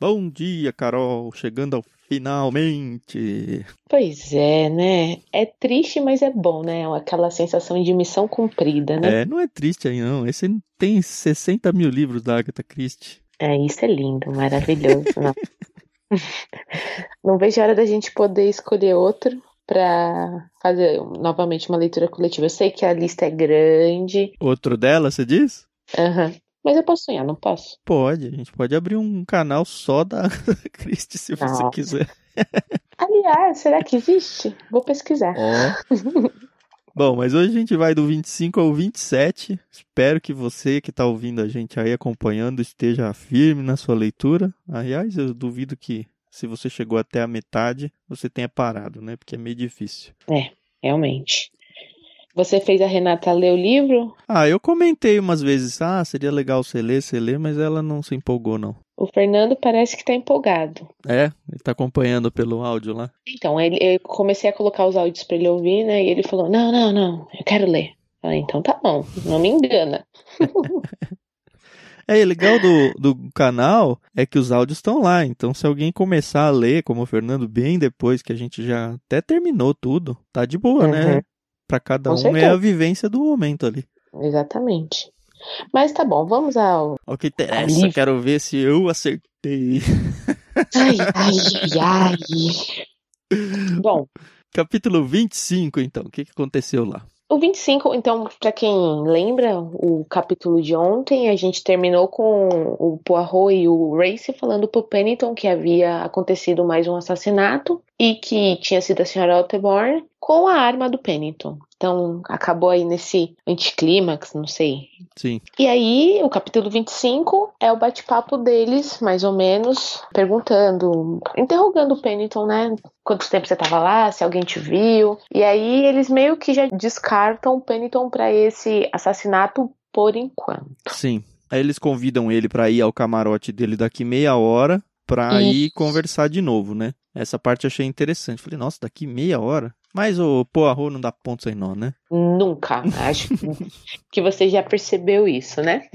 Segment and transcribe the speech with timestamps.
[0.00, 3.66] Bom dia, Carol, chegando ao finalmente.
[3.86, 5.18] Pois é, né?
[5.30, 6.86] É triste, mas é bom, né?
[6.96, 9.20] Aquela sensação de missão cumprida, né?
[9.20, 10.26] É, não é triste aí não.
[10.26, 13.20] Esse tem 60 mil livros da Agatha Christie.
[13.38, 15.12] É, isso é lindo, maravilhoso.
[15.20, 15.34] não.
[17.22, 22.46] não vejo a hora da gente poder escolher outro para fazer novamente uma leitura coletiva.
[22.46, 24.32] Eu sei que a lista é grande.
[24.40, 25.66] Outro dela, você diz?
[25.98, 26.28] Aham.
[26.28, 26.49] Uhum.
[26.62, 27.78] Mas eu posso sonhar, não posso?
[27.84, 30.28] Pode, a gente pode abrir um canal só da
[30.72, 31.70] Christie se você Nossa.
[31.70, 32.10] quiser.
[32.98, 34.54] Aliás, será que existe?
[34.70, 35.34] Vou pesquisar.
[35.36, 36.30] Oh.
[36.94, 39.58] Bom, mas hoje a gente vai do 25 ao 27.
[39.70, 44.52] Espero que você que está ouvindo a gente aí acompanhando esteja firme na sua leitura.
[44.68, 49.16] Aliás, eu duvido que se você chegou até a metade, você tenha parado, né?
[49.16, 50.12] Porque é meio difícil.
[50.28, 50.50] É,
[50.82, 51.50] realmente.
[52.40, 54.16] Você fez a Renata ler o livro?
[54.26, 58.02] Ah, eu comentei umas vezes, ah, seria legal você ler, você ler, mas ela não
[58.02, 58.74] se empolgou, não.
[58.96, 60.88] O Fernando parece que tá empolgado.
[61.06, 63.10] É, ele tá acompanhando pelo áudio lá.
[63.28, 66.02] Então, ele, eu comecei a colocar os áudios para ele ouvir, né?
[66.02, 67.90] E ele falou: Não, não, não, eu quero ler.
[68.22, 70.06] falei, então tá bom, não me engana.
[72.08, 75.24] É, legal do, do canal é que os áudios estão lá.
[75.24, 78.94] Então, se alguém começar a ler, como o Fernando, bem depois que a gente já
[78.94, 81.04] até terminou tudo, tá de boa, né?
[81.04, 81.14] uhum.
[81.14, 81.22] né?
[81.70, 82.46] Para cada Com um certeza.
[82.46, 83.84] é a vivência do momento ali.
[84.22, 85.10] Exatamente.
[85.72, 86.96] Mas tá bom, vamos ao.
[87.06, 89.80] O que interessa, quero ver se eu acertei.
[90.74, 91.36] Ai, ai,
[91.80, 92.16] ai.
[93.80, 94.06] Bom.
[94.52, 96.02] Capítulo 25, então.
[96.02, 97.02] O que, que aconteceu lá?
[97.28, 102.98] O 25, então, para quem lembra o capítulo de ontem, a gente terminou com o
[103.04, 108.56] Poirot e o Race falando pro Pennington que havia acontecido mais um assassinato e que
[108.56, 111.58] tinha sido a senhora Alteborn com a arma do Pennington.
[111.76, 114.88] Então, acabou aí nesse anticlímax, não sei.
[115.16, 115.40] Sim.
[115.58, 122.02] E aí, o capítulo 25 é o bate-papo deles, mais ou menos, perguntando, interrogando o
[122.02, 122.76] Pennington, né?
[123.02, 125.18] Quanto tempo você estava lá, se alguém te viu.
[125.34, 130.70] E aí, eles meio que já descartam o Pennington para esse assassinato por enquanto.
[130.86, 131.24] Sim.
[131.50, 136.28] Aí eles convidam ele para ir ao camarote dele daqui meia hora para ir conversar
[136.28, 136.92] de novo, né?
[137.14, 138.40] Essa parte eu achei interessante.
[138.40, 139.74] Falei, nossa, daqui meia hora?
[139.92, 141.92] Mas o Poirot não dá ponto sem nó, né?
[142.10, 142.82] Nunca.
[142.96, 143.28] Acho
[144.12, 145.88] que você já percebeu isso, né?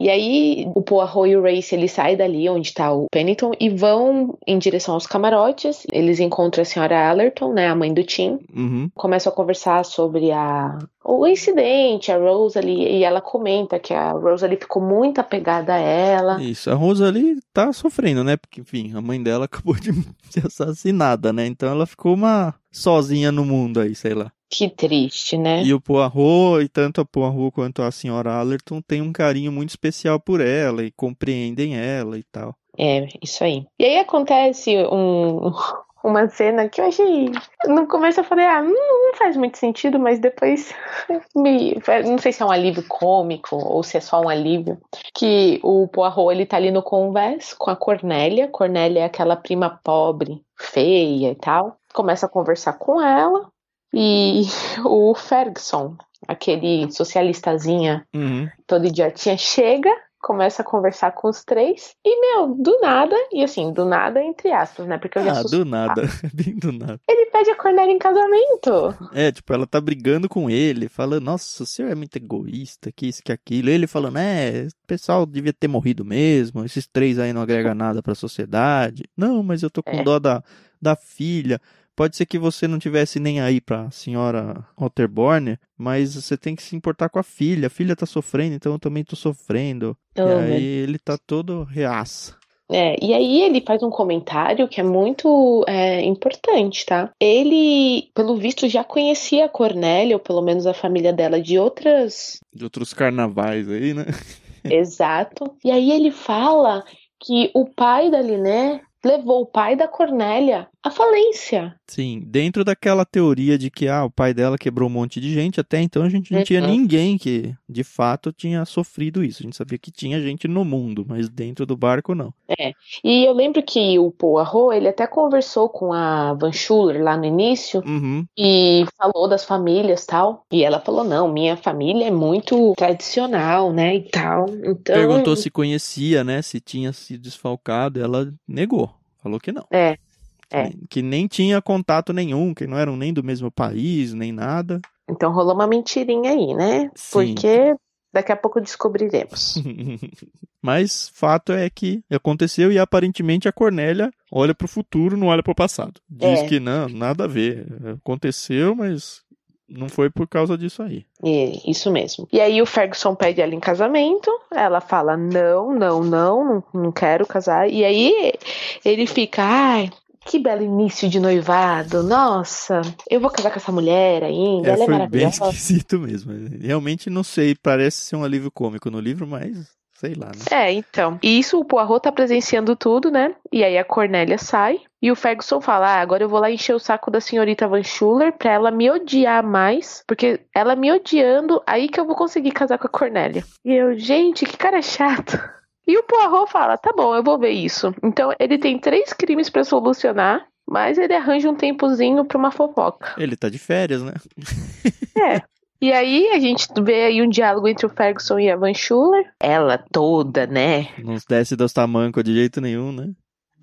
[0.00, 3.68] E aí o Poirot e o Race ele saem dali onde está o Pennington e
[3.68, 5.86] vão em direção aos camarotes.
[5.92, 8.38] Eles encontram a senhora Allerton, né, a mãe do Tim.
[8.54, 8.90] Uhum.
[8.94, 14.56] Começam a conversar sobre a o incidente, a Rosalie, e ela comenta que a Rosalie
[14.56, 16.42] ficou muito apegada a ela.
[16.42, 18.38] Isso, a Rosalie tá sofrendo, né?
[18.38, 19.92] Porque, enfim, a mãe dela acabou de
[20.30, 21.46] ser assassinada, né?
[21.46, 24.32] Então ela ficou uma sozinha no mundo aí, sei lá.
[24.56, 25.64] Que triste, né?
[25.64, 29.70] E o Poirot, e tanto a Poirot quanto a senhora Allerton tem um carinho muito
[29.70, 32.54] especial por ela e compreendem ela e tal.
[32.78, 33.66] É, isso aí.
[33.76, 35.50] E aí acontece um,
[36.04, 37.32] uma cena que eu achei.
[37.66, 40.72] No começo eu falei, ah, não, não faz muito sentido, mas depois
[41.34, 41.74] me.
[42.06, 44.78] Não sei se é um alívio cômico ou se é só um alívio.
[45.12, 48.46] Que o Poirot ele tá ali no convés com a Cornélia.
[48.46, 51.76] Cornélia é aquela prima pobre, feia e tal.
[51.92, 53.52] Começa a conversar com ela.
[53.94, 54.42] E
[54.84, 55.96] o Ferguson,
[56.26, 58.48] aquele socialistazinha uhum.
[58.66, 59.90] todo idiotinha, chega
[60.24, 64.50] começa a conversar com os três e, meu, do nada, e assim, do nada entre
[64.50, 64.96] aspas, né?
[64.96, 66.02] Porque eu já Ah, do nada,
[66.32, 66.98] bem do nada.
[67.06, 69.10] Ele pede a Cornélia em casamento.
[69.12, 73.06] É, tipo, ela tá brigando com ele, falando, nossa, o senhor é muito egoísta, que
[73.06, 73.68] isso, que aquilo.
[73.68, 78.02] Ele falando, é, o pessoal devia ter morrido mesmo, esses três aí não agregam nada
[78.02, 79.02] pra sociedade.
[79.14, 80.02] Não, mas eu tô com é.
[80.02, 80.42] dó da,
[80.80, 81.60] da filha.
[81.96, 86.62] Pode ser que você não tivesse nem aí pra senhora Otterborn, mas você tem que
[86.62, 87.66] se importar com a filha.
[87.66, 89.96] A filha tá sofrendo, então eu também tô sofrendo.
[90.16, 92.36] E aí ele tá todo reaça.
[92.70, 97.10] É, e aí ele faz um comentário que é muito é, importante, tá?
[97.20, 102.38] Ele, pelo visto, já conhecia a Cornélia, ou pelo menos a família dela, de outras.
[102.52, 104.06] De outros carnavais aí, né?
[104.64, 105.54] Exato.
[105.62, 106.84] E aí ele fala
[107.20, 111.74] que o pai da Liné levou o pai da Cornélia à falência.
[111.86, 115.58] Sim, dentro daquela teoria de que ah, o pai dela quebrou um monte de gente,
[115.60, 116.68] até então a gente não tinha Uhum.
[116.68, 119.42] ninguém que de fato tinha sofrido isso.
[119.42, 122.32] A gente sabia que tinha gente no mundo, mas dentro do barco não.
[123.02, 127.24] E eu lembro que o Poirot, ele até conversou com a Van Schuller lá no
[127.24, 128.24] início Uhum.
[128.38, 130.44] e falou das famílias tal.
[130.52, 133.94] E ela falou: não, minha família é muito tradicional, né?
[133.96, 134.46] E tal.
[134.48, 134.94] Então.
[134.94, 136.42] Perguntou se conhecia, né?
[136.42, 138.90] Se tinha sido desfalcado, ela negou.
[139.22, 139.64] Falou que não.
[139.72, 139.96] É.
[140.54, 140.72] É.
[140.88, 144.80] Que nem tinha contato nenhum, que não eram nem do mesmo país, nem nada.
[145.08, 146.90] Então rolou uma mentirinha aí, né?
[146.94, 147.10] Sim.
[147.12, 147.74] Porque
[148.12, 149.56] daqui a pouco descobriremos.
[150.62, 155.54] Mas fato é que aconteceu e aparentemente a Cornélia olha pro futuro, não olha pro
[155.54, 156.00] passado.
[156.08, 156.46] Diz É.
[156.46, 157.66] que não, nada a ver.
[157.98, 159.20] Aconteceu, mas
[159.68, 161.04] não foi por causa disso aí.
[161.22, 162.26] E, isso mesmo.
[162.32, 164.30] E aí o Ferguson pede ela em casamento.
[164.50, 167.68] Ela fala: não, não, não, não, não quero casar.
[167.68, 168.32] E aí
[168.84, 169.90] ele fica, ai.
[170.26, 172.02] Que belo início de noivado.
[172.02, 172.80] Nossa,
[173.10, 174.68] eu vou casar com essa mulher ainda.
[174.68, 176.32] É, ela é foi bem esquisito mesmo.
[176.60, 179.74] Realmente não sei, parece ser um alívio cômico no livro, mas
[180.04, 180.44] sei lá, né?
[180.50, 181.18] É, então.
[181.22, 183.34] E isso o Poirot tá presenciando tudo, né?
[183.52, 184.80] E aí a Cornélia sai.
[185.00, 187.82] E o Ferguson fala: ah, agora eu vou lá encher o saco da senhorita Van
[187.82, 190.02] Schuller pra ela me odiar mais.
[190.06, 193.44] Porque ela me odiando, aí que eu vou conseguir casar com a Cornélia.
[193.64, 195.38] E eu, gente, que cara chato.
[195.86, 197.94] E o Poirot fala: tá bom, eu vou ver isso.
[198.02, 200.46] Então ele tem três crimes pra solucionar.
[200.66, 203.14] Mas ele arranja um tempozinho pra uma fofoca.
[203.18, 204.14] Ele tá de férias, né?
[205.16, 205.42] É.
[205.80, 209.30] E aí a gente vê aí um diálogo entre o Ferguson e a Van Schuller.
[209.38, 210.88] Ela toda, né?
[210.98, 213.12] Não desce dos tamancos de jeito nenhum, né?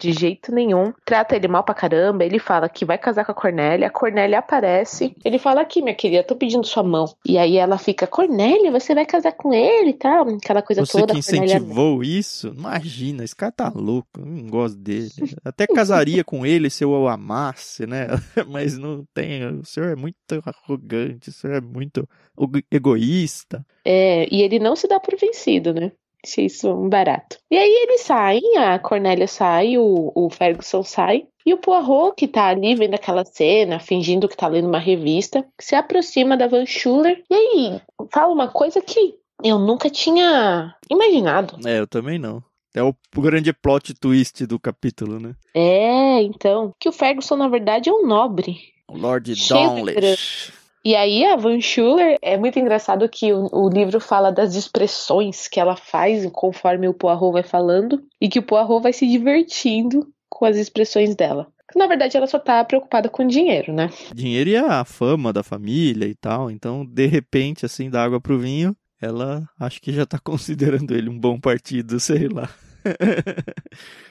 [0.01, 0.91] De jeito nenhum.
[1.05, 2.25] Trata ele mal pra caramba.
[2.25, 3.85] Ele fala que vai casar com a Cornélia.
[3.87, 5.15] A Cornélia aparece.
[5.23, 7.05] Ele fala aqui, minha querida, tô pedindo sua mão.
[7.23, 10.27] E aí ela fica, Cornélia, você vai casar com ele e tal.
[10.29, 11.13] Aquela coisa Você toda.
[11.13, 12.47] que a Cornélia- incentivou isso?
[12.57, 15.09] Imagina, esse cara tá louco, eu não gosto dele.
[15.45, 18.07] Até casaria com ele se eu o amasse, né?
[18.49, 22.07] Mas não tem, o senhor é muito arrogante, o senhor é muito
[22.39, 23.63] ego- egoísta.
[23.85, 25.91] É, e ele não se dá por vencido, né?
[26.23, 27.37] Achei isso um barato.
[27.49, 31.25] E aí eles saem, a Cornélia sai, o, o Ferguson sai.
[31.43, 35.43] E o Poirot, que tá ali vendo aquela cena, fingindo que tá lendo uma revista,
[35.59, 37.23] se aproxima da Van Schuller.
[37.29, 37.81] E aí,
[38.11, 41.57] fala uma coisa que eu nunca tinha imaginado.
[41.67, 42.43] É, eu também não.
[42.73, 45.35] É o grande plot twist do capítulo, né?
[45.53, 48.59] É, então, que o Ferguson, na verdade, é um nobre.
[48.87, 50.53] O Lord Downlish.
[50.83, 55.47] E aí a Van Schuller, é muito engraçado que o, o livro fala das expressões
[55.47, 60.07] que ela faz conforme o Poirot vai falando e que o Poirot vai se divertindo
[60.27, 61.47] com as expressões dela.
[61.75, 63.89] Na verdade, ela só tá preocupada com dinheiro, né?
[64.13, 66.49] Dinheiro e a fama da família e tal.
[66.49, 71.09] Então, de repente, assim, da água pro vinho, ela acho que já tá considerando ele
[71.09, 72.49] um bom partido, sei lá.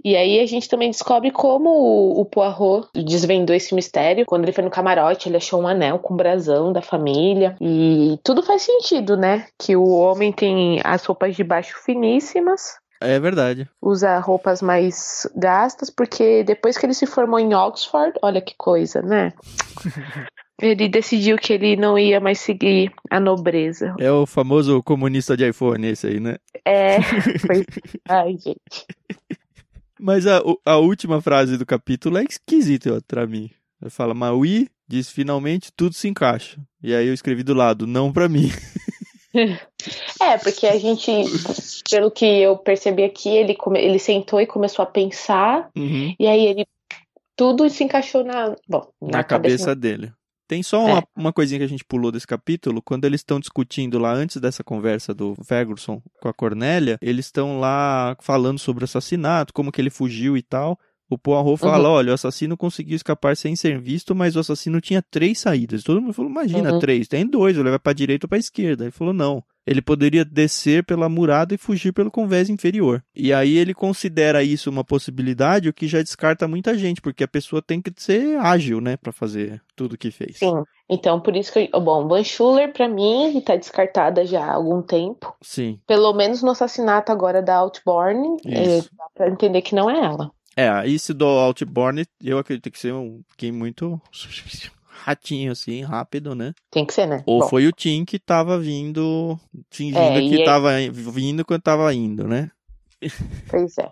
[0.03, 4.25] E aí a gente também descobre como o, o Poirot desvendou esse mistério.
[4.25, 7.55] Quando ele foi no camarote, ele achou um anel com o brasão da família.
[7.61, 9.47] E tudo faz sentido, né?
[9.59, 13.69] Que o homem tem as roupas de baixo finíssimas, É verdade.
[13.83, 19.03] usa roupas mais gastas, porque depois que ele se formou em Oxford, olha que coisa,
[19.03, 19.35] né?
[20.61, 23.95] Ele decidiu que ele não ia mais seguir a nobreza.
[23.99, 26.37] É o famoso comunista de iPhone esse aí, né?
[26.65, 27.01] É.
[27.47, 27.65] Foi...
[28.09, 28.87] Ai, gente.
[29.99, 33.51] Mas a, a última frase do capítulo é esquisita ó, pra mim.
[33.81, 36.59] Ele fala, Maui diz finalmente tudo se encaixa.
[36.83, 38.51] E aí eu escrevi do lado, não pra mim.
[40.21, 41.09] É, porque a gente,
[41.89, 43.81] pelo que eu percebi aqui, ele, come...
[43.81, 46.15] ele sentou e começou a pensar, Uhum.
[46.19, 46.67] e aí ele.
[47.37, 48.55] Tudo se encaixou na.
[48.69, 50.13] Bom, Na, cabeça dele.
[50.51, 50.93] Tem só É.
[50.95, 52.83] uma, uma coisinha que a gente pulou desse capítulo.
[52.83, 57.61] Quando eles estão discutindo lá, antes dessa conversa do Ferguson com a Cornélia, eles estão
[57.61, 60.77] lá falando sobre o assassinato, como que ele fugiu e tal.
[61.09, 61.95] O Poirot fala, Uhum.
[61.95, 65.85] olha, o assassino conseguiu escapar sem ser visto, mas o assassino tinha três saídas.
[65.85, 66.79] Todo mundo falou, imagina, Uhum.
[66.81, 67.07] três.
[67.07, 68.85] Tem dois, ele vai pra direita ou pra esquerda.
[68.85, 69.45] Ele falou, não.
[69.71, 73.05] Ele poderia descer pela murada e fugir pelo convés inferior.
[73.15, 77.29] E aí ele considera isso uma possibilidade, o que já descarta muita gente, porque a
[77.29, 80.39] pessoa tem que ser ágil, né, Pra fazer tudo que fez.
[80.39, 80.65] Sim.
[80.89, 81.71] Então, por isso que.
[81.71, 85.37] Bom, Van Schuller, pra mim, tá descartada já há algum tempo.
[85.41, 90.05] Sim, Pelo menos no assassinato agora da Outborn, é, dá pra entender que não é
[90.05, 90.33] ela.
[90.57, 94.01] É, esse do Outborn, eu acredito que seja um game muito
[95.05, 96.53] ratinho, assim, rápido, né?
[96.71, 97.23] Tem que ser, né?
[97.27, 99.39] Ou Bom, foi o Tim que tava vindo,
[99.71, 102.51] fingindo É, que e aí- tava vindo quando tava indo, né?
[103.49, 103.91] Pois é.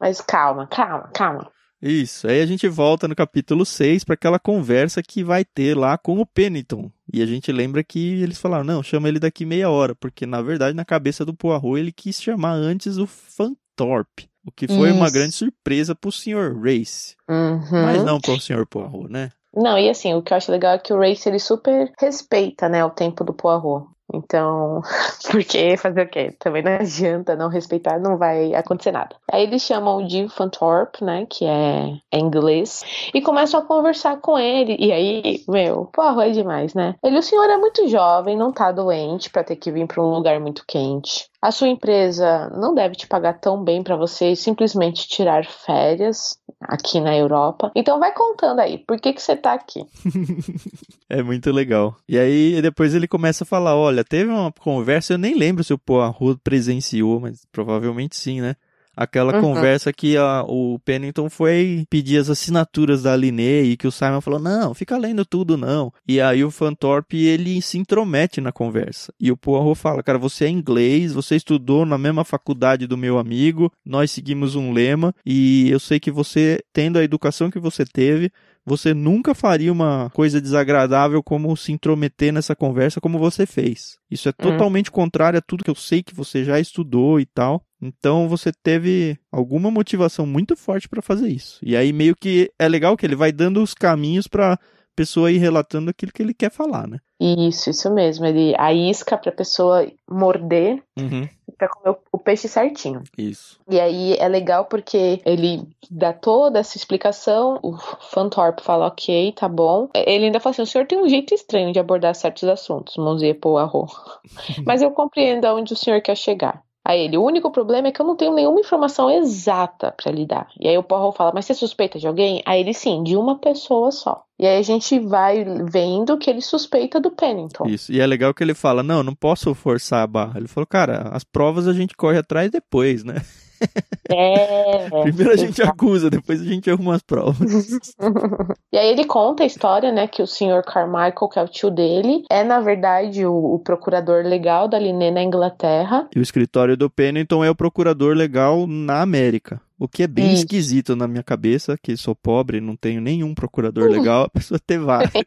[0.00, 1.50] Mas calma, calma, calma.
[1.80, 5.96] Isso, aí a gente volta no capítulo 6 para aquela conversa que vai ter lá
[5.96, 6.90] com o Pennington.
[7.12, 10.42] E a gente lembra que eles falaram, não, chama ele daqui meia hora, porque na
[10.42, 15.04] verdade na cabeça do Poirot ele quis chamar antes o Fantorpe, o que foi uma
[15.04, 15.14] Isso.
[15.14, 16.60] grande surpresa pro Sr.
[16.60, 17.82] Race, Uhum.
[17.84, 18.66] mas não pro Sr.
[18.66, 19.30] Poirot, né?
[19.60, 22.68] Não, e assim, o que eu acho legal é que o Race ele super respeita,
[22.68, 23.88] né, o tempo do Poirot.
[24.14, 24.80] Então,
[25.30, 26.32] porque fazer o quê?
[26.38, 29.16] Também não adianta não respeitar, não vai acontecer nada.
[29.30, 34.20] Aí eles chamam o Jim Fanthorpe, né, que é, é inglês, e começam a conversar
[34.20, 34.76] com ele.
[34.78, 36.94] E aí, meu, Poirot é demais, né?
[37.02, 40.14] Ele, o senhor é muito jovem, não tá doente pra ter que vir pra um
[40.14, 41.28] lugar muito quente.
[41.42, 47.00] A sua empresa não deve te pagar tão bem pra você simplesmente tirar férias aqui
[47.00, 47.70] na Europa.
[47.74, 49.84] Então vai contando aí, por que que você tá aqui?
[51.10, 51.96] É muito legal.
[52.06, 55.72] E aí depois ele começa a falar, olha, teve uma conversa, eu nem lembro se
[55.72, 58.54] o Poirot presenciou, mas provavelmente sim, né?
[59.00, 59.40] Aquela Uhum.
[59.40, 64.20] conversa que a- o Pennington foi pedir as assinaturas da Linné e que o Simon
[64.20, 65.92] falou, não, fica lendo tudo não.
[66.06, 69.12] E aí o Fantorpe, ele se intromete na conversa.
[69.20, 73.18] E o Poirot fala, cara, você é inglês, você estudou na mesma faculdade do meu
[73.18, 77.84] amigo, nós seguimos um lema e eu sei que você, tendo a educação que você
[77.84, 78.32] teve,
[78.68, 83.96] você nunca faria uma coisa desagradável como se intrometer nessa conversa como você fez.
[84.10, 84.34] Isso é Hum.
[84.42, 87.62] totalmente contrário a tudo que eu sei que você já estudou e tal.
[87.80, 91.58] Então você teve alguma motivação muito forte pra fazer isso.
[91.62, 94.58] E aí meio que é legal que ele vai dando os caminhos pra
[94.96, 96.98] pessoa ir relatando aquilo que ele quer falar, né?
[97.20, 98.26] Isso, isso mesmo.
[98.26, 101.28] Ele a isca pra pessoa morder Uhum.
[101.58, 103.02] Pra comer o, o peixe certinho.
[103.18, 103.60] Isso.
[103.68, 109.48] E aí é legal porque ele dá toda essa explicação, o Fantorp fala, ok, tá
[109.48, 109.88] bom.
[109.94, 113.34] Ele ainda fala assim, o senhor tem um jeito estranho de abordar certos assuntos, Monsieur
[113.34, 113.92] Poirot.
[114.64, 116.62] Mas eu compreendo aonde o senhor quer chegar.
[116.88, 120.24] Aí ele, o único problema é que eu não tenho nenhuma informação exata pra lhe
[120.24, 120.48] dar.
[120.58, 122.42] E aí o Poirot fala, mas você suspeita de alguém?
[122.46, 124.24] Aí ele, sim, de uma pessoa só.
[124.38, 127.66] E aí a gente vai vendo que ele suspeita do Pennington.
[127.66, 127.92] Isso.
[127.92, 130.38] E é legal que ele fala: não, não posso forçar a barra.
[130.38, 133.16] Ele falou, cara, as provas a gente corre atrás depois, né?
[134.10, 134.88] É.
[135.02, 137.38] Primeiro a gente acusa, depois a gente arruma as provas.
[138.70, 140.62] E aí ele conta a história, né, que o Sr.
[140.62, 145.10] Carmichael, que é o tio dele, é na verdade o, o procurador legal da Linné
[145.10, 146.06] na Inglaterra.
[146.14, 149.60] E o escritório do Pennington é o procurador legal na América.
[149.78, 150.42] O que é bem Isso.
[150.42, 154.78] esquisito na minha cabeça, que sou pobre, não tenho nenhum procurador legal, a pessoa ter
[154.78, 155.12] vários.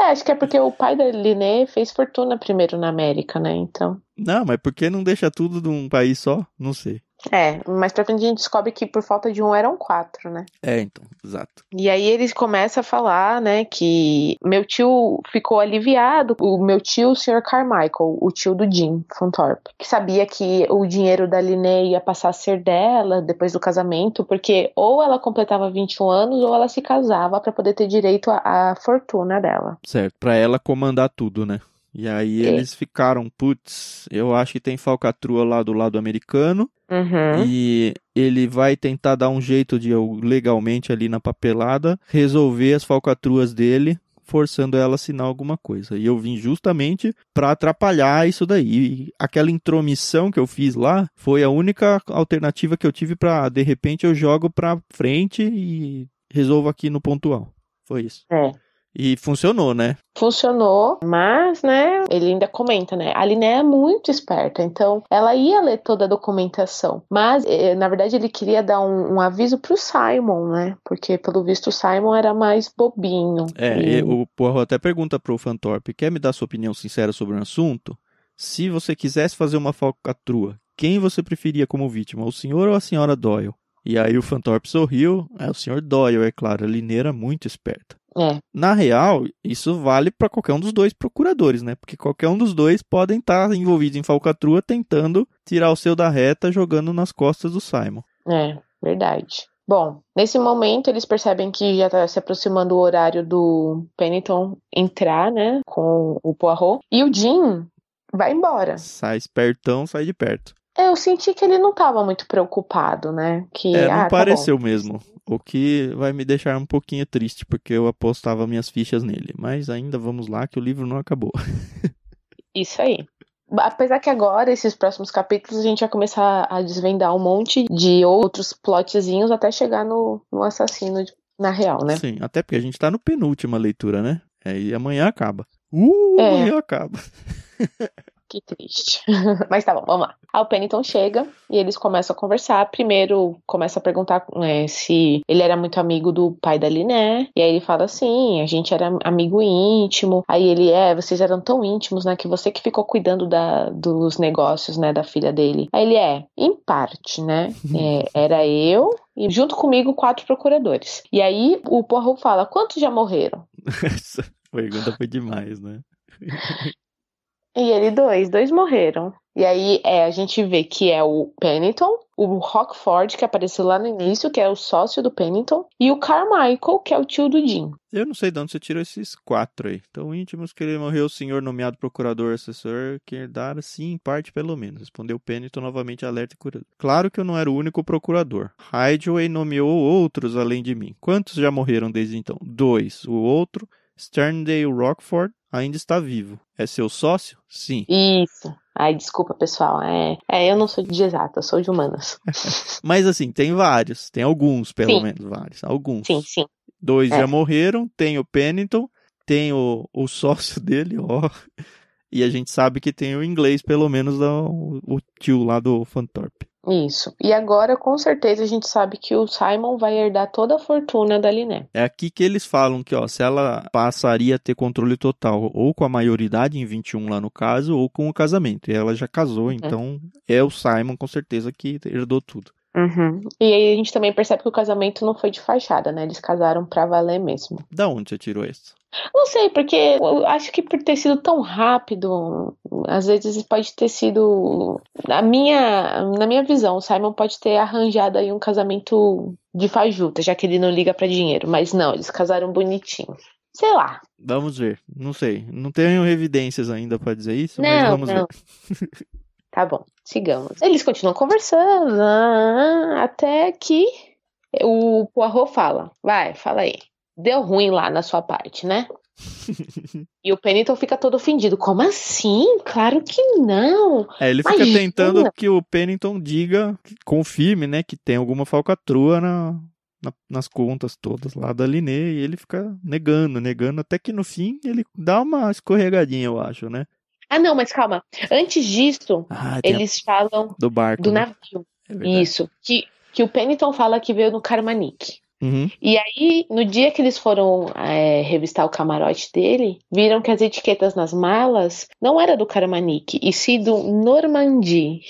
[0.00, 3.54] É, acho que é porque o pai da Linné fez fortuna primeiro na América, né?
[3.54, 4.00] Então.
[4.18, 6.44] não, mas por que não deixa tudo de um país só?
[6.58, 7.00] Não sei.
[7.32, 10.46] É, mas pra frente a gente descobre que por falta de um eram quatro, né?
[10.62, 11.64] É, então, exato.
[11.72, 17.10] E aí eles começam a falar, né, que meu tio ficou aliviado, o meu tio,
[17.10, 17.42] o Sr.
[17.42, 22.30] Carmichael, o tio do Jim Fanthorpe, que sabia que o dinheiro da Linné ia passar
[22.30, 26.80] a ser dela depois do casamento, porque ou ela completava 21 anos ou ela se
[26.80, 29.78] casava pra poder ter direito à à fortuna dela.
[29.84, 31.60] Certo, pra ela comandar tudo, né?
[31.94, 32.48] E aí É.
[32.48, 36.68] eles ficaram, putz, eu acho que tem falcatrua lá do lado americano.
[36.90, 37.44] Uhum.
[37.46, 42.84] E ele vai tentar dar um jeito de eu, legalmente ali na papelada resolver as
[42.84, 45.96] falcatruas dele, forçando ela a assinar alguma coisa.
[45.96, 48.66] E eu vim justamente para atrapalhar isso daí.
[48.76, 53.48] E aquela intromissão que eu fiz lá foi a única alternativa que eu tive para
[53.48, 57.52] de repente eu jogo para frente e resolvo aqui no pontual.
[57.86, 58.24] Foi isso.
[58.30, 58.50] É.
[58.96, 59.96] E funcionou, né?
[60.16, 65.60] Funcionou, mas, né, ele ainda comenta, né, a Liné é muito esperta, então ela ia
[65.60, 69.76] ler toda a documentação, mas, eh, na verdade, ele queria dar um, um aviso pro
[69.76, 73.46] Simon, né, porque, pelo visto, o Simon era mais bobinho.
[73.56, 77.34] É, E- o Poirot até pergunta pro Fantorpe, quer me dar sua opinião sincera sobre
[77.36, 77.98] o assunto?
[78.36, 82.80] Se você quisesse fazer uma falcatrua, quem você preferia como vítima, o senhor ou a
[82.80, 83.52] senhora Doyle?
[83.86, 87.96] E aí o Fantorpe sorriu, é o senhor Doyle, é claro, a Lineira muito esperta.
[88.16, 91.74] É, Na real, isso vale para qualquer um dos dois procuradores, né?
[91.74, 96.08] Porque qualquer um dos dois podem estar envolvidos em falcatrua tentando tirar o seu da
[96.08, 98.02] reta jogando nas costas do Simon.
[98.28, 99.46] é, verdade.
[99.66, 105.32] Bom, nesse momento eles percebem que já tá se aproximando o horário do Pennington entrar,
[105.32, 107.66] né, com o Poirot, e o Jim
[108.12, 108.76] vai embora.
[108.76, 110.54] Sai espertão, sai de perto.
[110.76, 114.58] Eu senti que ele não tava muito preocupado, né, que, É, ah, não tá pareceu
[114.58, 114.64] bom.
[114.64, 115.00] mesmo.
[115.26, 119.32] O que vai me deixar um pouquinho triste, porque eu apostava minhas fichas nele.
[119.38, 121.32] Mas ainda vamos lá, que o livro não acabou.
[122.54, 123.06] Isso aí.
[123.50, 128.04] Apesar que agora, esses próximos capítulos, a gente vai começar a desvendar um monte de
[128.04, 131.04] outros plotzinhos até chegar no, no assassino
[131.38, 131.96] na real, né?
[131.96, 134.20] Sim, até porque a gente tá no penúltima leitura, né?
[134.46, 135.46] E amanhã acaba.
[135.72, 136.28] Uh, é.
[136.28, 136.98] amanhã acaba.
[138.34, 139.00] Que triste.
[139.48, 140.16] Mas tá bom, vamos lá.
[140.32, 142.68] Aí o Pennington chega e eles começam a conversar.
[142.68, 147.28] Primeiro começa a perguntar é, se ele era muito amigo do pai da Liné.
[147.36, 150.24] E aí ele fala assim: a gente era amigo íntimo.
[150.26, 152.16] Aí ele é, vocês eram tão íntimos, né?
[152.16, 154.92] Que você que ficou cuidando da, dos negócios, né?
[154.92, 155.68] Da filha dele.
[155.72, 157.54] Aí ele é, em parte, né?
[157.76, 161.02] É, era eu, e junto comigo quatro procuradores.
[161.12, 163.46] E aí o Poirot fala: quantos já morreram?
[163.84, 165.80] Essa pergunta foi demais, né?
[167.56, 169.12] E ele dois, dois morreram.
[169.36, 173.80] E aí é, a gente vê que é o Pennington, o Rockford, que apareceu lá
[173.80, 177.28] no início, que é o sócio do Pennington, e o Carmichael, que é o tio
[177.28, 177.72] do Jim.
[177.92, 179.82] Eu não sei de onde você tirou esses quatro aí.
[179.92, 184.32] Tão íntimos que ele morreu o senhor nomeado procurador assessor, que herdara sim, em parte
[184.32, 184.80] pelo menos.
[184.80, 186.66] Respondeu Pennington novamente alerta e curador.
[186.78, 188.50] Claro que eu não era o único procurador.
[188.72, 190.94] Hydeway nomeou outros além de mim.
[191.00, 192.36] Quantos já morreram desde então?
[192.40, 193.04] Dois.
[193.04, 196.38] O outro, Sterndale Rockford, ainda está vivo.
[196.56, 197.38] É seu sócio?
[197.48, 197.84] Sim.
[197.88, 198.54] Isso.
[198.76, 199.80] Ai, desculpa, pessoal.
[199.82, 202.18] É, é eu não sou de exata, sou de humanas.
[202.82, 204.10] Mas assim, tem vários.
[204.10, 205.02] Tem alguns, pelo sim.
[205.02, 205.62] menos, vários.
[205.62, 206.06] Alguns.
[206.06, 206.44] Sim, sim.
[206.80, 207.18] Dois é.
[207.18, 207.88] já morreram.
[207.96, 208.88] Tem o Pennington,
[209.24, 211.30] tem o, o sócio dele, ó.
[212.14, 215.84] E a gente sabe que tem o inglês, pelo menos, o, o tio lá do
[215.84, 216.46] Fantorpe.
[216.68, 217.12] Isso.
[217.20, 221.18] E agora, com certeza, a gente sabe que o Simon vai herdar toda a fortuna
[221.18, 221.66] da Liné.
[221.74, 225.74] É aqui que eles falam que, ó, se ela passaria a ter controle total ou
[225.74, 228.70] com a maioridade em 21 lá no caso, ou com o casamento.
[228.70, 229.52] E ela já casou, uhum.
[229.52, 232.52] então é o Simon com certeza que herdou tudo.
[232.76, 233.20] Uhum.
[233.40, 236.02] E aí a gente também percebe que o casamento não foi de fachada, né?
[236.02, 237.58] Eles casaram pra valer mesmo.
[237.70, 238.74] Da onde você tirou isso?
[239.12, 243.88] Não sei, porque eu acho que por ter sido tão rápido, às vezes pode ter
[243.88, 244.80] sido.
[245.06, 250.22] Na minha, na minha visão, o Simon pode ter arranjado aí um casamento de fajuta,
[250.22, 251.48] já que ele não liga para dinheiro.
[251.48, 253.16] Mas não, eles casaram bonitinho.
[253.52, 254.00] Sei lá.
[254.18, 254.80] Vamos ver.
[254.94, 255.44] Não sei.
[255.50, 258.26] Não tenho evidências ainda para dizer isso, não, mas vamos não.
[258.26, 259.08] ver.
[259.54, 260.60] Tá bom, sigamos.
[260.60, 263.86] Eles continuam conversando ah, até que
[264.60, 266.74] o Poirot fala: Vai, fala aí.
[267.16, 268.88] Deu ruim lá na sua parte, né?
[270.24, 271.56] e o Pennington fica todo ofendido.
[271.56, 272.58] Como assim?
[272.64, 274.08] Claro que não.
[274.18, 274.78] É, ele fica Imagina.
[274.80, 279.52] tentando que o Pennington diga, confirme, né, que tem alguma falcatrua na,
[280.02, 282.14] na, nas contas todas lá da Linê.
[282.14, 286.68] E ele fica negando, negando, até que no fim ele dá uma escorregadinha, eu acho,
[286.68, 286.88] né?
[287.28, 288.02] Ah, não, mas calma.
[288.30, 290.04] Antes disso, ah, eles a...
[290.04, 291.20] falam do barco, do né?
[291.20, 291.66] navio.
[291.88, 292.50] É Isso.
[292.62, 295.18] Que, que o Pennington fala que veio no Carmanique.
[295.42, 295.70] Uhum.
[295.82, 300.40] E aí, no dia que eles foram é, revistar o camarote dele, viram que as
[300.40, 305.02] etiquetas nas malas não era do Carmanique, e sim do Normandie.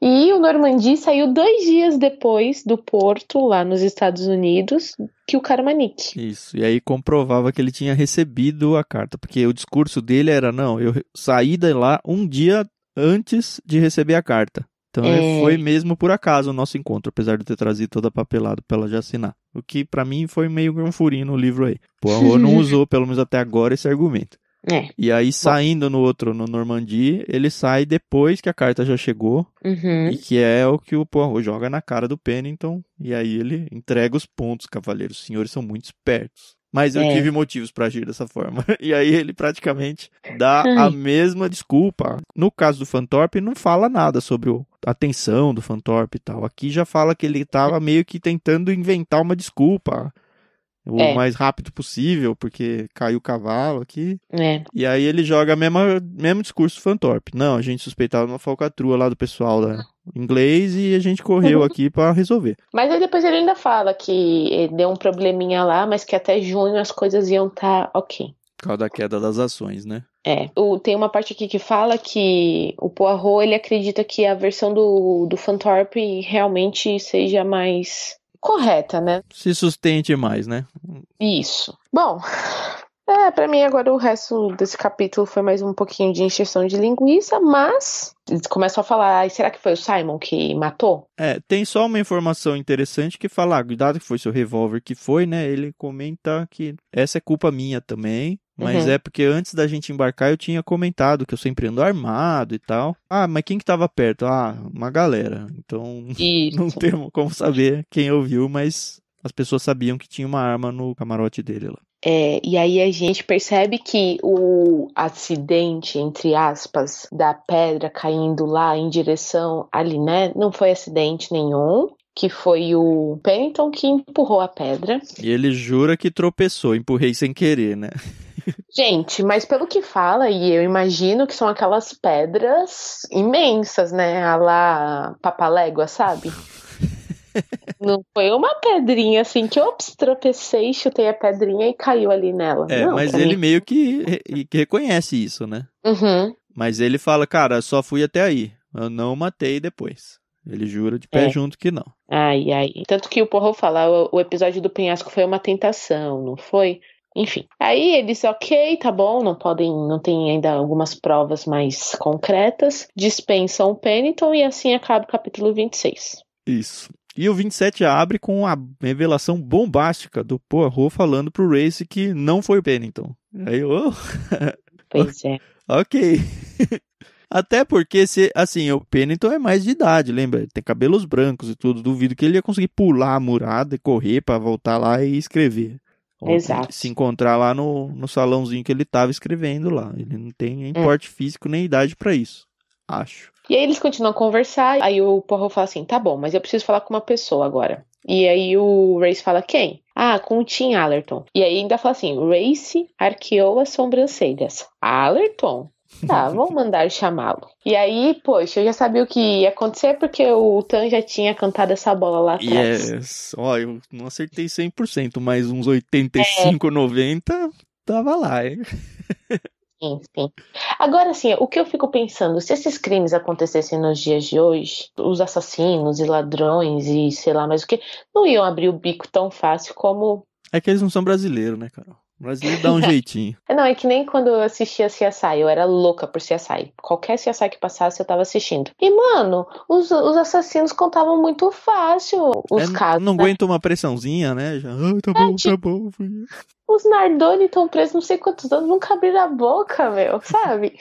[0.00, 4.94] E o Normandie saiu dois dias depois do porto, lá nos Estados Unidos,
[5.26, 6.20] que o Carmanique.
[6.20, 10.52] Isso, e aí comprovava que ele tinha recebido a carta, porque o discurso dele era:
[10.52, 14.66] não, eu saí de lá um dia antes de receber a carta.
[14.90, 15.40] Então é...
[15.40, 18.78] foi mesmo por acaso o nosso encontro, apesar de ter trazido toda a papelada para
[18.78, 19.34] ela já assinar.
[19.54, 21.76] O que para mim foi meio um furinho no livro aí.
[22.00, 24.38] Pô, a não usou, pelo menos até agora, esse argumento.
[24.70, 24.88] É.
[24.98, 29.46] E aí, saindo no outro, no Normandy, ele sai depois que a carta já chegou.
[29.64, 30.08] Uhum.
[30.08, 32.82] E que é o que o Poirot joga na cara do Pennington.
[33.00, 35.18] E aí ele entrega os pontos, cavaleiros.
[35.18, 36.56] Os senhores são muito espertos.
[36.72, 37.14] Mas eu é.
[37.14, 38.64] tive motivos para agir dessa forma.
[38.80, 42.18] E aí ele praticamente dá a mesma desculpa.
[42.34, 44.50] No caso do Fantorp, não fala nada sobre
[44.84, 46.44] a tensão do Fantorp e tal.
[46.44, 50.12] Aqui já fala que ele estava meio que tentando inventar uma desculpa
[50.86, 51.14] o é.
[51.14, 54.18] mais rápido possível, porque caiu o cavalo aqui.
[54.32, 54.62] É.
[54.72, 55.78] E aí ele joga o mesmo,
[56.12, 57.28] mesmo discurso Fantorp.
[57.34, 61.62] Não, a gente suspeitava uma falcatrua lá do pessoal da inglês e a gente correu
[61.64, 62.56] aqui para resolver.
[62.72, 66.76] Mas aí depois ele ainda fala que deu um probleminha lá, mas que até junho
[66.76, 68.34] as coisas iam estar tá ok.
[68.56, 70.02] Por causa da queda das ações, né?
[70.26, 74.34] É, o, tem uma parte aqui que fala que o Poirot ele acredita que a
[74.34, 75.94] versão do, do Fantorp
[76.26, 78.16] realmente seja mais
[78.46, 79.22] correta, né?
[79.32, 80.64] Se sustente mais, né?
[81.18, 81.76] Isso.
[81.92, 82.20] Bom,
[83.08, 86.76] é, para mim agora o resto desse capítulo foi mais um pouquinho de encheção de
[86.76, 91.08] linguiça, mas eles começam a falar, será que foi o Simon que matou?
[91.18, 94.94] É, tem só uma informação interessante que fala, ah, cuidado que foi seu revólver que
[94.94, 95.44] foi, né?
[95.48, 98.38] Ele comenta que essa é culpa minha também.
[98.56, 98.92] Mas uhum.
[98.92, 102.58] é porque antes da gente embarcar eu tinha comentado que eu sempre ando armado e
[102.58, 102.96] tal.
[103.08, 104.24] Ah, mas quem que tava perto?
[104.24, 105.46] Ah, uma galera.
[105.58, 106.56] Então Isso.
[106.56, 110.94] não temos como saber quem ouviu, mas as pessoas sabiam que tinha uma arma no
[110.94, 111.78] camarote dele lá.
[112.04, 118.76] É, e aí a gente percebe que o acidente, entre aspas, da pedra caindo lá
[118.76, 120.32] em direção ali, né?
[120.36, 121.90] Não foi acidente nenhum.
[122.18, 125.02] Que foi o Pennington que empurrou a pedra.
[125.22, 127.90] E ele jura que tropeçou, empurrei sem querer, né?
[128.74, 134.22] Gente, mas pelo que fala, e eu imagino que são aquelas pedras imensas, né?
[134.22, 136.30] A lá Papalégua, sabe?
[137.80, 142.66] Não foi uma pedrinha assim que, ops, tropecei, chutei a pedrinha e caiu ali nela.
[142.70, 144.04] É, Não, mas ele mim- meio que,
[144.48, 145.66] que reconhece isso, né?
[145.84, 146.34] Uhum.
[146.54, 148.52] Mas ele fala, cara, só fui até aí.
[148.74, 150.18] Eu não matei depois.
[150.48, 151.28] Ele jura de pé É.
[151.28, 151.84] junto que não.
[152.10, 152.68] Ai, ai.
[152.86, 156.80] Tanto que o Porro fala, o, o episódio do penhasco foi uma tentação, não foi?
[157.16, 157.46] Enfim.
[157.58, 163.70] Aí eles, ok, tá bom, não podem, não tem ainda algumas provas mais concretas, dispensam
[163.70, 166.22] o Pennington e assim acaba o capítulo 26.
[166.46, 166.92] Isso.
[167.16, 172.42] E o 27 abre com a revelação bombástica do Poirot falando pro Race que não
[172.42, 173.14] foi o Pennington.
[173.46, 173.90] Aí, oh,
[174.90, 175.38] Pois é.
[175.66, 176.20] ok.
[177.28, 180.40] Até porque, se, assim, o Pennington é mais de idade, lembra?
[180.40, 181.82] Ele tem cabelos brancos e tudo.
[181.82, 185.80] Duvido que ele ia conseguir pular a murada e correr pra voltar lá e escrever.
[186.32, 186.72] Exato.
[186.72, 189.92] Se encontrar lá no, no salãozinho que ele tava escrevendo lá.
[189.96, 192.46] Ele não tem nem porte físico nem idade pra isso.
[192.88, 193.32] Acho.
[193.48, 196.40] E aí eles continuam a conversar, aí o Porro fala assim, tá bom, mas eu
[196.40, 197.84] preciso falar com uma pessoa agora.
[198.08, 199.82] E aí o Race fala, quem?
[199.94, 201.24] Ah, com o Tim Allerton.
[201.34, 204.66] E aí ainda fala assim, Race arqueou as sobrancelhas.
[204.80, 205.68] Allerton?
[206.06, 207.48] Tá, vamos mandar chamá-lo.
[207.64, 211.34] E aí, poxa, eu já sabia o que ia acontecer porque o Tan já tinha
[211.34, 213.34] cantado essa bola lá atrás.
[213.34, 213.40] é.
[213.40, 217.50] Ó, eu não acertei 100%, mas uns 85, 90
[217.84, 218.60] tava lá, hein?
[219.80, 220.32] Enfim.
[220.78, 224.90] Agora, assim, o que eu fico pensando, se esses crimes acontecessem nos dias de hoje,
[224.98, 227.80] os assassinos e ladrões e sei lá mais o que,
[228.14, 230.26] não iam abrir o bico tão fácil como.
[230.52, 231.96] É que eles não são brasileiros, né, Carol?
[232.18, 233.36] Brasileiro dá um jeitinho.
[233.48, 236.72] Não, é que nem quando eu assistia CSI, eu era louca por CSI.
[236.80, 238.70] Qualquer CSI que passasse, eu tava assistindo.
[238.80, 243.02] E, mano, os, os assassinos contavam muito fácil os É, casos.
[243.02, 243.22] não né?
[243.22, 244.58] aguenta uma pressãozinha, né?
[244.58, 245.90] Já, ah, tá bom, tá bom.
[245.90, 250.20] fui eu." Os Nardoni estão presos não sei quantos anos, nunca abriram a boca, meu,
[250.24, 250.78] sabe?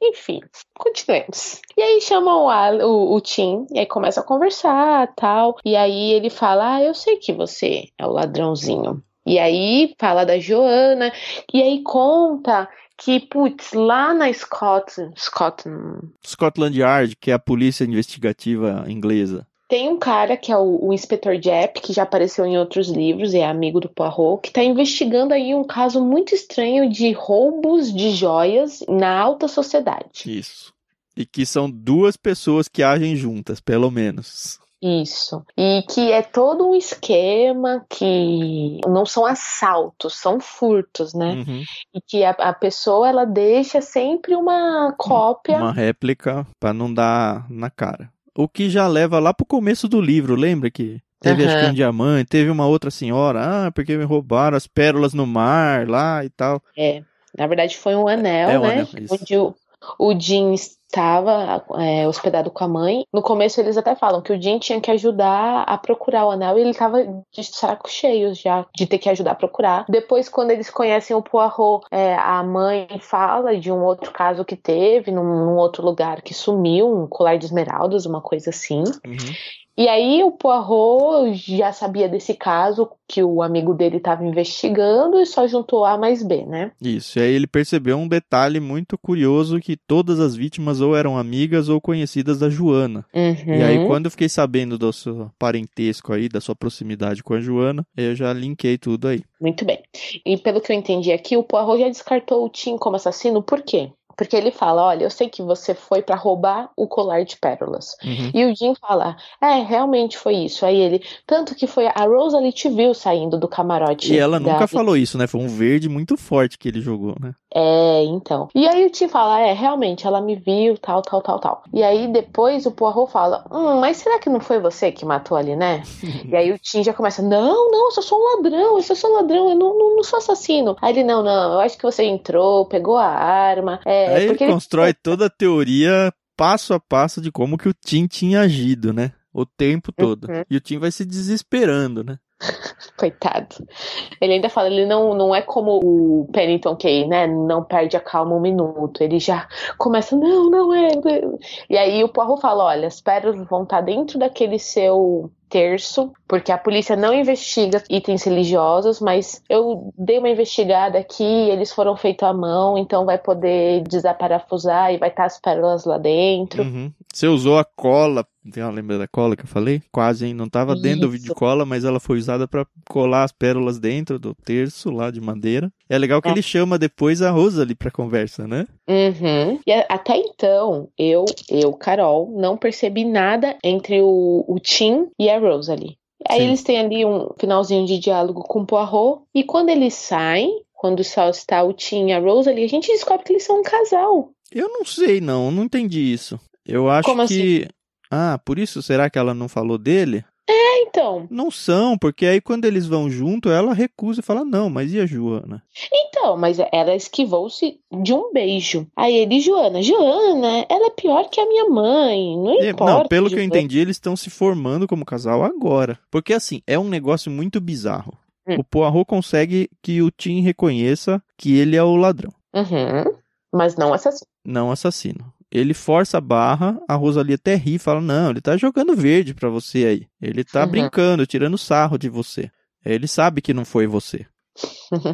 [0.00, 0.40] Enfim,
[0.78, 1.60] continuemos.
[1.76, 5.56] E aí chamam o, Al- o, o Tim, e aí começa a conversar tal.
[5.64, 9.02] E aí ele fala: Ah, eu sei que você é o ladrãozinho.
[9.26, 11.12] E aí fala da Joana,
[11.52, 17.84] e aí conta que, putz, lá na Scotland, Scotland Scotland Yard, que é a polícia
[17.84, 19.46] investigativa inglesa.
[19.66, 23.32] Tem um cara que é o, o inspetor Jepp, que já apareceu em outros livros,
[23.32, 27.92] e é amigo do Poirot, que está investigando aí um caso muito estranho de roubos
[27.92, 30.26] de joias na alta sociedade.
[30.26, 30.72] Isso.
[31.16, 34.60] E que são duas pessoas que agem juntas, pelo menos.
[34.86, 35.42] Isso.
[35.56, 41.42] E que é todo um esquema que não são assaltos, são furtos, né?
[41.46, 41.62] Uhum.
[41.94, 45.56] E que a, a pessoa ela deixa sempre uma cópia.
[45.56, 48.10] Uma réplica pra não dar na cara.
[48.36, 51.74] O que já leva lá pro começo do livro, lembra que teve acho que um
[51.74, 56.28] diamante, teve uma outra senhora, ah, porque me roubaram as pérolas no mar lá e
[56.28, 56.60] tal.
[56.76, 57.02] É,
[57.38, 58.72] na verdade foi um anel, É um né?
[58.72, 59.14] anel, isso.
[59.14, 59.54] onde o,
[59.98, 63.04] o Jim estava é, hospedado com a mãe.
[63.12, 66.56] No começo eles até falam que o Jim tinha que ajudar a procurar o anel
[66.56, 69.84] e ele estava de saco cheio já de ter que ajudar a procurar.
[69.88, 74.56] Depois, quando eles conhecem o Poirot, é, a mãe fala de um outro caso que
[74.56, 78.84] teve num, num outro lugar que sumiu, um colar de esmeraldas, uma coisa assim.
[79.04, 79.34] Uhum.
[79.76, 85.26] E aí o Poirot já sabia desse caso que o amigo dele estava investigando e
[85.26, 86.70] só juntou A mais B, né?
[86.80, 91.18] Isso, e aí ele percebeu um detalhe muito curioso que todas as vítimas ou eram
[91.18, 93.04] amigas ou conhecidas da Joana.
[93.12, 93.54] Uhum.
[93.54, 97.40] E aí quando eu fiquei sabendo do seu parentesco aí, da sua proximidade com a
[97.40, 99.22] Joana, eu já linkei tudo aí.
[99.40, 99.82] Muito bem.
[100.24, 103.60] E pelo que eu entendi aqui, o Poirot já descartou o Tim como assassino, por
[103.62, 103.90] quê?
[104.16, 107.96] Porque ele fala, olha, eu sei que você foi pra roubar o colar de pérolas.
[108.04, 108.30] Uhum.
[108.34, 110.64] E o Jim fala, é, realmente foi isso.
[110.64, 114.12] Aí ele, tanto que foi a Rosalie te viu saindo do camarote.
[114.12, 115.26] E ela da- nunca falou isso, né?
[115.26, 117.34] Foi um verde muito forte que ele jogou, né?
[117.54, 118.48] É, então.
[118.52, 121.62] E aí o Tim fala, é, realmente, ela me viu, tal, tal, tal, tal.
[121.72, 125.36] E aí depois o Poirot fala, hum, mas será que não foi você que matou
[125.36, 125.82] ali, né?
[126.28, 128.94] e aí o Tim já começa, não, não, eu só sou um ladrão, eu só
[128.96, 130.76] sou um ladrão, eu não, não, não sou assassino.
[130.82, 133.80] Aí ele, não, não, eu acho que você entrou, pegou a arma.
[133.84, 137.68] É, aí ele porque ele- constrói toda a teoria passo a passo de como que
[137.68, 139.12] o Tim tinha agido, né?
[139.32, 140.24] O tempo todo.
[140.24, 140.44] Uhum.
[140.50, 142.18] E o Tim vai se desesperando, né?
[142.96, 143.56] Coitado.
[144.20, 147.26] Ele ainda fala, ele não, não é como o Pennington Kay, né?
[147.26, 149.02] Não perde a calma um minuto.
[149.02, 149.48] Ele já
[149.78, 150.88] começa, não, não é.
[151.68, 156.50] E aí o Poirot fala, olha, as pérolas vão estar dentro daquele seu terço, porque
[156.50, 162.26] a polícia não investiga itens religiosos, mas eu dei uma investigada aqui, eles foram feitos
[162.28, 166.62] à mão, então vai poder desaparafusar e vai estar as pérolas lá dentro.
[166.62, 166.92] Uhum.
[167.12, 168.26] Você usou a cola,
[168.72, 169.80] lembra da cola que eu falei?
[169.92, 170.34] Quase, hein?
[170.34, 173.78] Não tava dentro do vídeo de cola, mas ela foi usada para colar as pérolas
[173.78, 175.72] dentro do terço lá de madeira.
[175.88, 176.32] É legal que é.
[176.32, 178.66] ele chama depois a Rosalie pra conversa, né?
[178.88, 179.58] Uhum.
[179.66, 185.38] E até então, eu, eu, Carol, não percebi nada entre o, o Tim e a
[185.38, 185.96] Rosalie.
[186.28, 186.46] Aí Sim.
[186.46, 191.02] eles têm ali um finalzinho de diálogo com o Poirot, e quando eles saem, quando
[191.04, 194.30] só está o Tim e a Rosalie, a gente descobre que eles são um casal.
[194.52, 196.38] Eu não sei, não, não entendi isso.
[196.64, 197.62] Eu acho Como que.
[197.62, 197.68] Assim?
[198.10, 200.24] Ah, por isso será que ela não falou dele?
[200.48, 201.26] É, então.
[201.30, 205.00] Não são, porque aí quando eles vão junto, ela recusa e fala: Não, mas e
[205.00, 205.62] a Joana?
[205.92, 208.86] Então, mas ela esquivou-se de um beijo.
[208.94, 212.36] Aí ele, Joana, Joana, ela é pior que a minha mãe.
[212.36, 212.92] Não é, importa.
[212.92, 215.98] Não, pelo que eu entendi, eles estão se formando como casal agora.
[216.10, 218.12] Porque assim, é um negócio muito bizarro.
[218.46, 218.56] Hum.
[218.58, 222.32] O Poirot consegue que o Tim reconheça que ele é o ladrão.
[222.54, 223.16] Uhum.
[223.52, 224.28] Mas não assassino.
[224.44, 225.32] Não assassino.
[225.54, 229.32] Ele força a barra, a Rosalie até ri e fala: Não, ele tá jogando verde
[229.32, 230.06] para você aí.
[230.20, 230.70] Ele tá uhum.
[230.70, 232.50] brincando, tirando sarro de você.
[232.84, 234.26] Ele sabe que não foi você.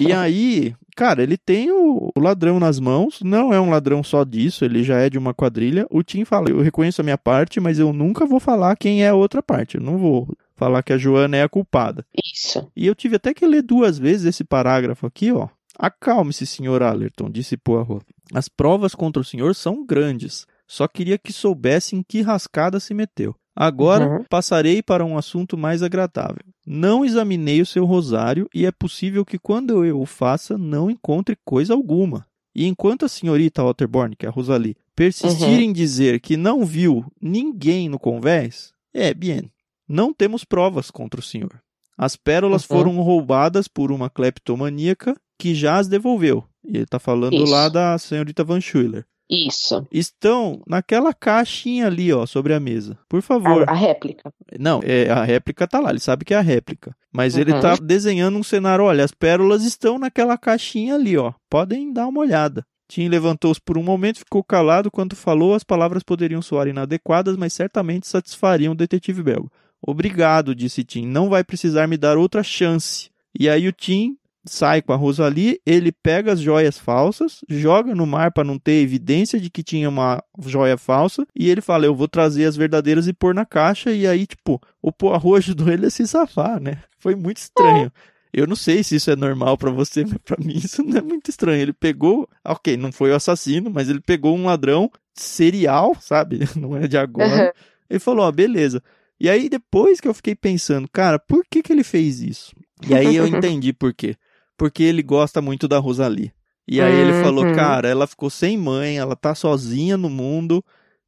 [0.00, 4.24] e aí, cara, ele tem o, o, ladrão nas mãos, não é um ladrão só
[4.24, 5.87] disso, ele já é de uma quadrilha.
[5.90, 9.09] O Tim fala: Eu reconheço a minha parte, mas eu nunca vou falar quem é
[9.11, 9.76] a outra parte.
[9.76, 10.26] Eu não vou
[10.57, 12.03] falar que a Joana é a culpada.
[12.24, 12.66] Isso.
[12.74, 15.48] E eu tive até que ler duas vezes esse parágrafo aqui, ó.
[15.82, 18.04] Acalme-se, senhor Allerton, disse Poirot.
[18.34, 20.46] As provas contra o senhor são grandes.
[20.66, 23.34] Só queria que soubesse em que rascada se meteu.
[23.56, 24.24] Agora uhum.
[24.28, 26.44] passarei para um assunto mais agradável.
[26.66, 31.34] Não examinei o seu rosário e é possível que quando eu o faça não encontre
[31.46, 32.26] coisa alguma.
[32.54, 35.60] E enquanto a senhorita Otterborn, que é a Rosalie, persistir uhum.
[35.60, 39.50] em dizer que não viu ninguém no convés, é, bien,
[39.88, 41.58] não temos provas contra o senhor.
[41.96, 42.76] As pérolas uhum.
[42.76, 46.44] foram roubadas por uma cleptomaníaca que já as devolveu.
[46.64, 47.50] E ele está falando Isso.
[47.50, 49.05] lá da senhorita Van Schuller.
[49.29, 49.87] Isso.
[49.92, 52.98] Estão naquela caixinha ali, ó, sobre a mesa.
[53.09, 53.68] Por favor.
[53.68, 54.33] A, a réplica.
[54.59, 56.94] Não, é, a réplica tá lá, ele sabe que é a réplica.
[57.12, 57.40] Mas uhum.
[57.40, 61.33] ele tá desenhando um cenário, olha, as pérolas estão naquela caixinha ali, ó.
[61.48, 62.66] Podem dar uma olhada.
[62.88, 64.90] Tim levantou-se por um momento, ficou calado.
[64.90, 69.48] Quando falou, as palavras poderiam soar inadequadas, mas certamente satisfariam o detetive belga.
[69.81, 71.07] Obrigado, disse Tim.
[71.07, 73.11] Não vai precisar me dar outra chance.
[73.38, 74.16] E aí o Tim
[74.50, 78.82] sai com a Rosalie, ele pega as joias falsas, joga no mar para não ter
[78.82, 83.06] evidência de que tinha uma joia falsa, e ele fala: Eu vou trazer as verdadeiras
[83.06, 83.92] e pôr na caixa.
[83.92, 86.82] E aí, tipo, o Poirot ajudou ele a se safar, né?
[86.98, 87.92] Foi muito estranho.
[88.32, 91.02] Eu não sei se isso é normal para você, mas pra mim isso não é
[91.02, 91.62] muito estranho.
[91.62, 96.40] Ele pegou, ok, não foi o assassino, mas ele pegou um ladrão serial, sabe?
[96.58, 97.54] Não é de agora.
[97.88, 98.82] Ele falou: Ó, beleza.
[99.20, 102.52] E aí, depois que eu fiquei pensando, cara, por que, que ele fez isso?
[102.88, 104.16] E aí eu entendi por quê
[104.61, 106.35] porque ele gosta muito da Rosalie.
[106.68, 107.01] E aí uhum.
[107.01, 110.62] ele falou, cara, ela ficou sem mãe, ela tá sozinha no mundo.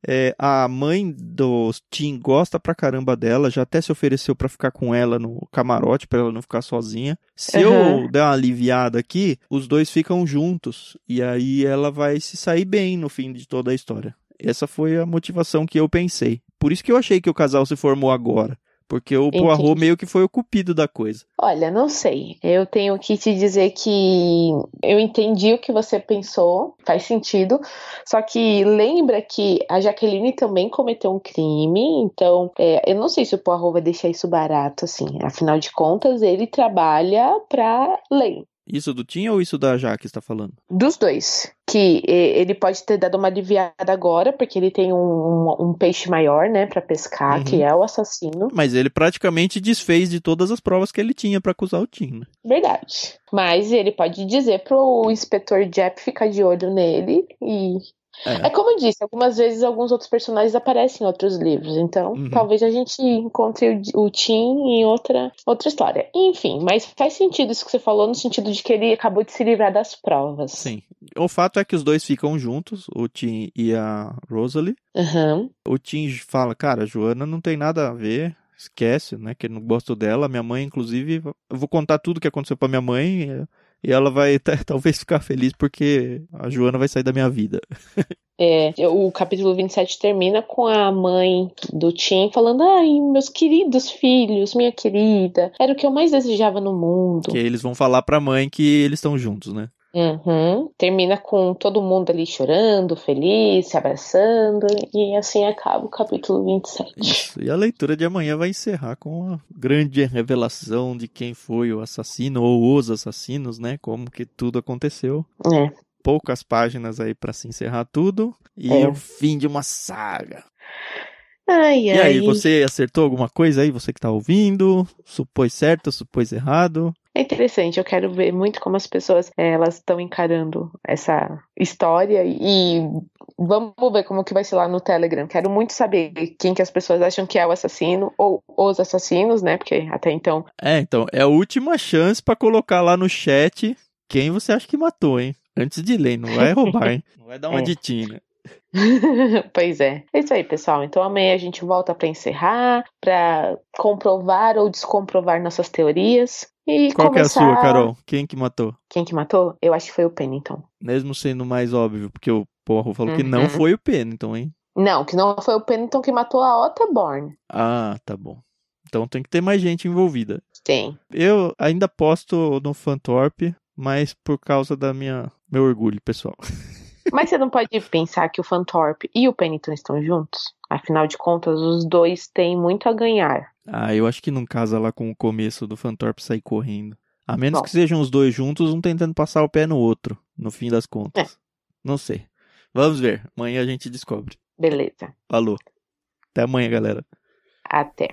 [0.09, 4.71] É, a mãe do Tim gosta pra caramba dela, já até se ofereceu para ficar
[4.71, 7.19] com ela no camarote para ela não ficar sozinha.
[7.37, 8.05] Se uhum.
[8.05, 12.65] eu der uma aliviada aqui, os dois ficam juntos e aí ela vai se sair
[12.65, 14.15] bem no fim de toda a história.
[14.39, 16.41] Essa foi a motivação que eu pensei.
[16.59, 18.59] Por isso que eu achei que o casal se formou agora.
[18.93, 19.43] Porque o Entendi.
[19.43, 21.25] Poirot meio que foi o cupido da coisa.
[21.41, 22.37] Olha, não sei.
[22.43, 24.51] Eu tenho que te dizer que
[24.83, 27.59] eu entendi o que você pensou, faz sentido.
[28.05, 33.25] Só que lembra que a Jaqueline também cometeu um crime, então é, eu não sei
[33.25, 35.07] se o Poirot vai deixar isso barato, assim.
[35.23, 38.45] Afinal de contas, ele trabalha pra lei.
[38.67, 40.55] Isso do Tim ou isso da Jaque está falando?
[40.71, 41.53] Dos dois.
[41.67, 46.09] Que ele pode ter dado uma aliviada agora, porque ele tem um, um, um peixe
[46.09, 47.45] maior, né, para pescar, uhum.
[47.45, 48.49] que é o assassino.
[48.53, 52.21] Mas ele praticamente desfez de todas as provas que ele tinha para acusar o Tim,
[52.21, 52.27] né?
[52.45, 53.19] Verdade.
[53.33, 57.79] Mas ele pode dizer pro inspetor Jeff ficar de olho nele e
[58.27, 58.47] é.
[58.47, 58.51] é.
[58.51, 62.31] como eu disse, algumas vezes alguns outros personagens aparecem em outros livros, então uhum.
[62.31, 66.09] talvez a gente encontre o, o Tim em outra, outra história.
[66.15, 69.33] Enfim, mas faz sentido isso que você falou, no sentido de que ele acabou de
[69.33, 70.53] se livrar das provas.
[70.53, 70.83] Sim.
[71.17, 74.77] O fato é que os dois ficam juntos, o Tim e a Rosalie.
[74.95, 75.51] Uhum.
[75.67, 79.51] O Tim fala, cara, a Joana não tem nada a ver, esquece, né, que eu
[79.51, 80.29] não gosto dela.
[80.29, 83.47] Minha mãe, inclusive, eu vou contar tudo que aconteceu pra minha mãe
[83.83, 87.61] e ela vai talvez ficar feliz porque a Joana vai sair da minha vida.
[88.39, 94.55] É, o capítulo 27 termina com a mãe do Tim falando: Ai, meus queridos filhos,
[94.55, 97.31] minha querida, era o que eu mais desejava no mundo.
[97.31, 99.69] Que eles vão falar pra mãe que eles estão juntos, né?
[99.95, 100.71] Uhum.
[100.79, 106.95] Termina com todo mundo ali chorando, feliz, se abraçando, e assim acaba o capítulo 27.
[106.97, 107.43] Isso.
[107.43, 111.81] E a leitura de amanhã vai encerrar com a grande revelação de quem foi o
[111.81, 113.77] assassino ou os assassinos, né?
[113.83, 115.27] Como que tudo aconteceu.
[115.47, 115.71] É.
[116.03, 118.89] Poucas páginas aí para se encerrar tudo e É.
[118.89, 120.43] o fim de uma saga.
[121.49, 122.01] Ai, E ai.
[122.01, 123.71] aí, você acertou alguma coisa aí?
[123.71, 124.87] Você que tá ouvindo?
[125.05, 126.93] Supôs certo, supôs errado?
[127.15, 132.25] É interessante, eu quero ver muito como as pessoas eh, elas estão encarando essa história
[132.25, 132.81] e
[133.39, 135.27] vamos ver como que vai ser lá no Telegram.
[135.27, 139.43] Quero muito saber quem que as pessoas acham que é o assassino ou os assassinos,
[139.43, 139.59] né?
[139.59, 143.77] Porque até então É, então, é a última chance pra colocar lá no chat
[144.09, 145.35] quem você acha que matou, hein?
[145.55, 147.03] Antes de ler, não vai roubar, hein?
[147.19, 147.63] Não vai dar uma É.
[147.63, 148.23] ditinha.
[149.53, 150.05] pois é.
[150.13, 150.83] É isso aí, pessoal.
[150.83, 157.09] Então amanhã a gente volta para encerrar, para comprovar ou descomprovar nossas teorias e Qual
[157.09, 157.41] começar...
[157.41, 157.97] que é a sua, Carol?
[158.07, 158.75] Quem que matou?
[158.89, 159.57] Quem que matou?
[159.61, 160.63] Eu acho que foi o Pennington.
[160.81, 163.49] Mesmo sendo mais óbvio, porque o porro falou que não Uhum.
[163.49, 164.55] foi o Pennington, hein?
[164.77, 167.35] Não, que não foi o Pennington que matou a Otterborn.
[167.53, 168.39] Ah, tá bom.
[168.87, 170.43] Então tem que ter mais gente envolvida.
[170.65, 170.99] Tem.
[171.13, 176.37] Eu ainda posto no Fantorp, mas por causa da minha meu orgulho pessoal.
[177.13, 180.55] Mas você não pode pensar que o Fantorp e o Pennington estão juntos?
[180.71, 183.53] Afinal de contas, os dois têm muito a ganhar.
[183.69, 186.97] Ah, eu acho que não casa lá com o começo do Fantorp sair correndo.
[187.27, 187.65] A menos Bom.
[187.65, 190.87] que sejam os dois juntos, um tentando passar o pé no outro, no fim das
[190.87, 191.39] contas.
[191.85, 192.25] Não sei.
[192.73, 193.23] Vamos ver.
[193.37, 194.39] Amanhã a gente descobre.
[194.59, 195.15] Beleza.
[195.29, 195.59] Falou.
[196.31, 197.05] Até amanhã, galera.
[197.63, 198.09] Até.